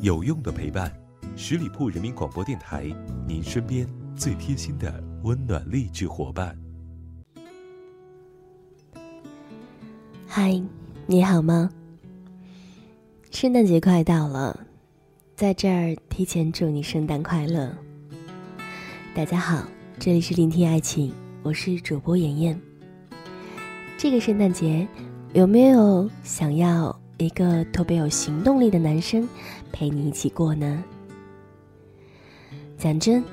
[0.00, 0.92] 有用的陪伴，
[1.36, 2.84] 十里铺人民广播电台，
[3.26, 6.56] 您身边最贴心的温暖励志伙伴。
[10.26, 10.60] 嗨，
[11.06, 11.70] 你好吗？
[13.30, 14.66] 圣诞节快到了，
[15.34, 17.72] 在这儿提前祝你圣诞快乐。
[19.14, 19.66] 大家好，
[19.98, 21.12] 这里是聆听爱情，
[21.42, 22.60] 我是主播妍妍。
[23.96, 24.86] 这个圣诞节
[25.32, 27.03] 有没有想要？
[27.18, 29.28] 一个特别有行动力的男生
[29.72, 30.82] 陪你一起过呢。
[32.76, 33.24] 讲真，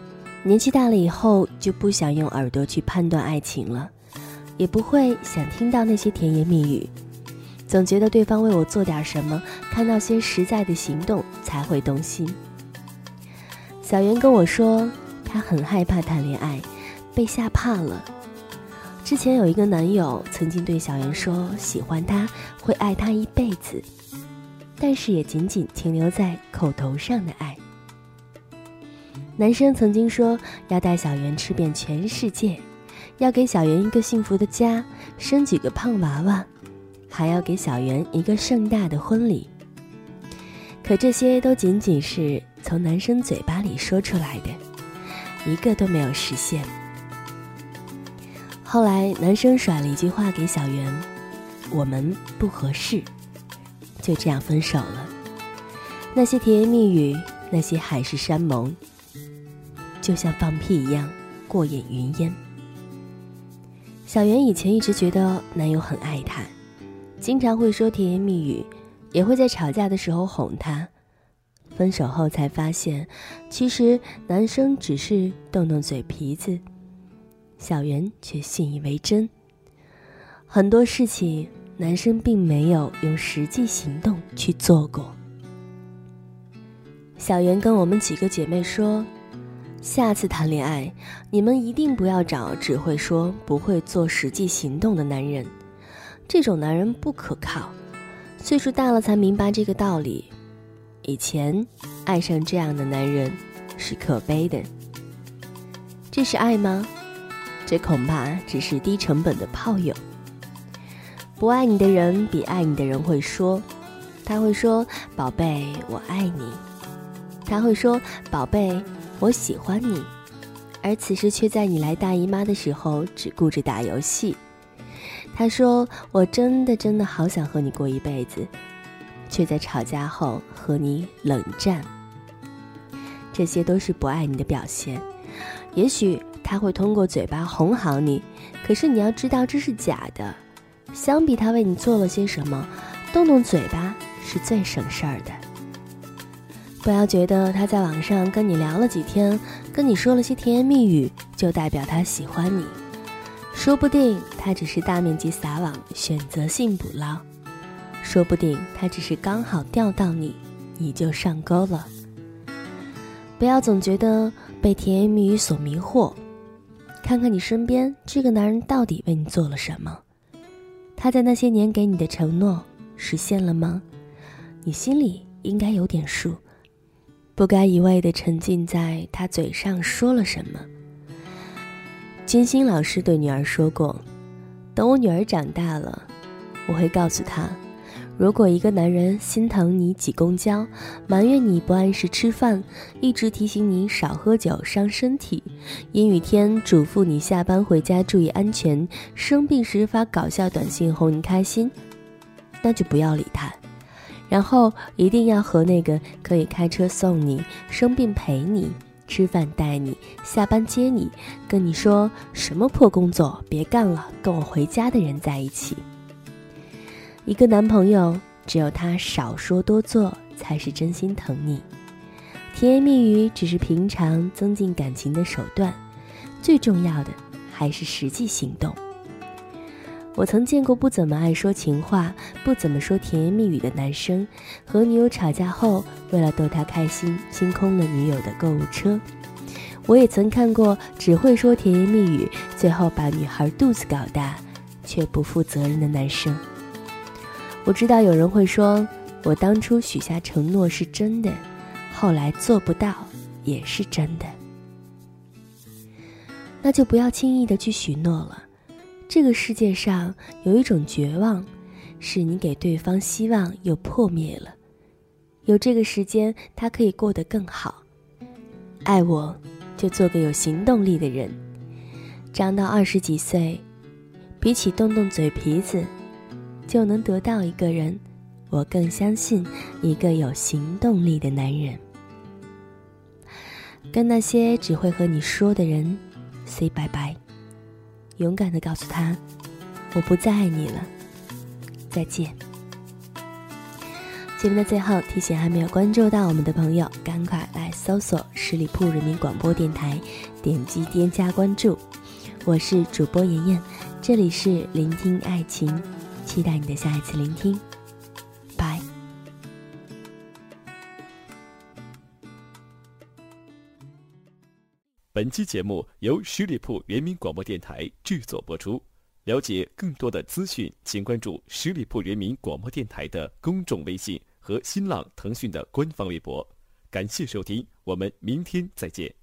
[0.44, 3.90] 年纪大了以后就不想用耳朵去判断爱情了，
[4.58, 6.90] 也不会想听到那些甜言蜜语，
[7.68, 12.32] 总觉得对方为我做点什么，看到些实在的行动才会动心。
[13.82, 14.90] 小袁跟我说，
[15.26, 16.62] 他很害怕谈恋爱，
[17.14, 18.02] 被吓怕了。
[19.12, 22.26] 之前有一个男友曾经对小袁说喜欢她，
[22.62, 23.84] 会爱她一辈子，
[24.80, 27.54] 但是也仅仅停留在口头上的爱。
[29.36, 30.40] 男生曾经说
[30.70, 32.58] 要带小袁吃遍全世界，
[33.18, 34.82] 要给小袁一个幸福的家，
[35.18, 36.46] 生几个胖娃娃，
[37.10, 39.50] 还要给小袁一个盛大的婚礼。
[40.82, 46.64] 可这些都仅仅是从男生嘴巴里说出来的，一个都没有实现。
[48.72, 51.04] 后来，男生甩了一句话给小袁
[51.76, 53.04] ：“我们不合适。”
[54.02, 55.10] 就这样分手了。
[56.14, 57.14] 那些甜言蜜语，
[57.50, 58.74] 那些海誓山盟，
[60.02, 61.10] 就像放屁一样
[61.50, 62.34] 过眼云烟。
[64.08, 66.42] 小袁以前一直觉得男友很爱她，
[67.20, 68.66] 经常会说甜言蜜语，
[69.12, 70.88] 也会在吵架的时候哄她。
[71.76, 73.06] 分手后才发现，
[73.50, 76.58] 其实男生只是动动嘴皮子。
[77.62, 79.30] 小袁却信以为真。
[80.48, 85.16] 很多事情，男生并没有用实际行动去做过。
[87.20, 89.06] 小袁跟我们几个姐妹说
[89.80, 90.92] ：“下次谈恋爱，
[91.30, 95.46] 你们一定不要找只会说不会做实际行动的男人，
[96.28, 97.70] 这种男人不可靠。
[98.40, 100.26] 岁数大了才明白这个道理，
[101.04, 101.64] 以前
[102.06, 103.32] 爱上这样的男人
[103.78, 104.60] 是可悲的。
[106.10, 106.84] 这是爱吗？”
[107.72, 109.96] 这恐怕只是低成本的炮友。
[111.40, 113.62] 不爱你的人比爱你的人会说，
[114.26, 116.52] 他会说：“宝贝，我爱你。”
[117.48, 118.78] 他会说：“宝贝，
[119.22, 120.04] 我喜欢你。”
[120.84, 124.36] 而此时却在你来大姨妈的时候只顾着打游戏。
[125.34, 128.46] 他说：“我真的真的好想和你过一辈子。”
[129.32, 131.82] 却在吵架后和你冷战。
[133.32, 135.02] 这些都是不爱你的表现。
[135.74, 136.22] 也许。
[136.52, 138.22] 他会通过嘴巴哄好你，
[138.68, 140.36] 可是你要知道这是假的。
[140.94, 142.68] 相比他为你做了些什么，
[143.14, 145.32] 动动嘴巴是最省事儿的。
[146.82, 149.40] 不要觉得他在网上跟你聊了几天，
[149.72, 152.66] 跟你说了些甜言蜜语，就代表他喜欢你。
[153.54, 157.16] 说不定他只是大面积撒网，选择性捕捞；
[158.04, 160.36] 说不定他只是刚好钓到你，
[160.78, 161.86] 你就上钩了。
[163.40, 164.30] 不要总觉得
[164.62, 166.14] 被甜言蜜语所迷惑。
[167.04, 170.00] 看看你身边这个男人到底为你做了什么？
[170.96, 172.64] 他在那些年给你的承诺
[172.96, 173.82] 实现了吗？
[174.64, 176.36] 你心里应该有点数，
[177.34, 180.60] 不该一味的沉浸在他嘴上说了什么。
[182.26, 184.00] 金星老师对女儿说过
[184.74, 186.08] ：“等我女儿长大了，
[186.68, 187.50] 我会告诉她。”
[188.22, 190.64] 如果一个男人心疼你挤公交，
[191.08, 192.64] 埋怨你不按时吃饭，
[193.00, 195.42] 一直提醒你少喝酒伤身体，
[195.92, 201.72] 阴雨天嘱咐你下班回家注意安全，生病时发搞笑短信哄你开心，
[202.62, 203.52] 那就不要理他。
[204.30, 208.70] 然后一定要和那个可以开车送你、生病陪你、
[209.08, 211.10] 吃饭带你、下班接你、
[211.48, 215.76] 跟你说什么破工作别干了，跟我回家的人在一起。
[217.24, 221.62] 一个男朋友，只有他少说多做，才是真心疼你。
[222.56, 225.72] 甜言蜜语只是平常增进感情的手段，
[226.42, 227.12] 最重要的
[227.54, 228.74] 还是实际行动。
[230.16, 232.12] 我曾见过不怎么爱说情话、
[232.44, 234.28] 不怎么说甜言蜜语的男生，
[234.66, 239.00] 和女友吵架后，为了逗她开心，清空了女友的购物车。
[239.86, 244.36] 我也曾看过只会说甜言蜜语，最后把女孩肚子搞大，
[244.84, 246.36] 却不负责任的男生。
[247.64, 248.86] 我知道有人会说，
[249.24, 251.32] 我当初许下承诺是真的，
[251.94, 252.94] 后来做不到
[253.44, 254.26] 也是真的。
[256.62, 258.44] 那就不要轻易的去许诺了。
[259.08, 260.14] 这个世界上
[260.44, 261.46] 有一种绝望，
[262.00, 264.54] 是你给对方希望又破灭了，
[265.46, 267.84] 有这个时间，他可以过得更好。
[268.84, 269.36] 爱我，
[269.78, 271.30] 就做个有行动力的人。
[272.34, 273.60] 长到二十几岁，
[274.40, 275.84] 比起动动嘴皮子，
[276.72, 278.00] 就能得到一个人，
[278.50, 279.46] 我更相信
[279.82, 281.78] 一个有行动力的男人。
[283.92, 285.98] 跟那些只会和你说的人
[286.46, 287.14] ，say 拜拜。
[288.20, 289.14] 勇敢的告诉他，
[289.96, 290.82] 我不再爱你了，
[291.90, 292.34] 再见。
[294.38, 300.00] 节目的最后，提醒还没有关注到我们的朋友，赶快来搜索十里铺人民广播电台，
[300.42, 301.78] 点击添加关注。
[302.46, 303.62] 我是主播妍妍，
[304.02, 305.68] 这里是聆听爱情，
[306.32, 307.60] 期待你的下一次聆听。
[308.58, 308.80] 拜。
[315.12, 318.82] 本期节目由十里铺人民广播电台制作播出。
[319.26, 324.18] 了解更多的资讯，请关注十里铺人民广播电台的公众微信。
[324.40, 326.48] 和新浪、腾讯的官方微博，
[326.90, 329.14] 感谢收听，我们明天再见。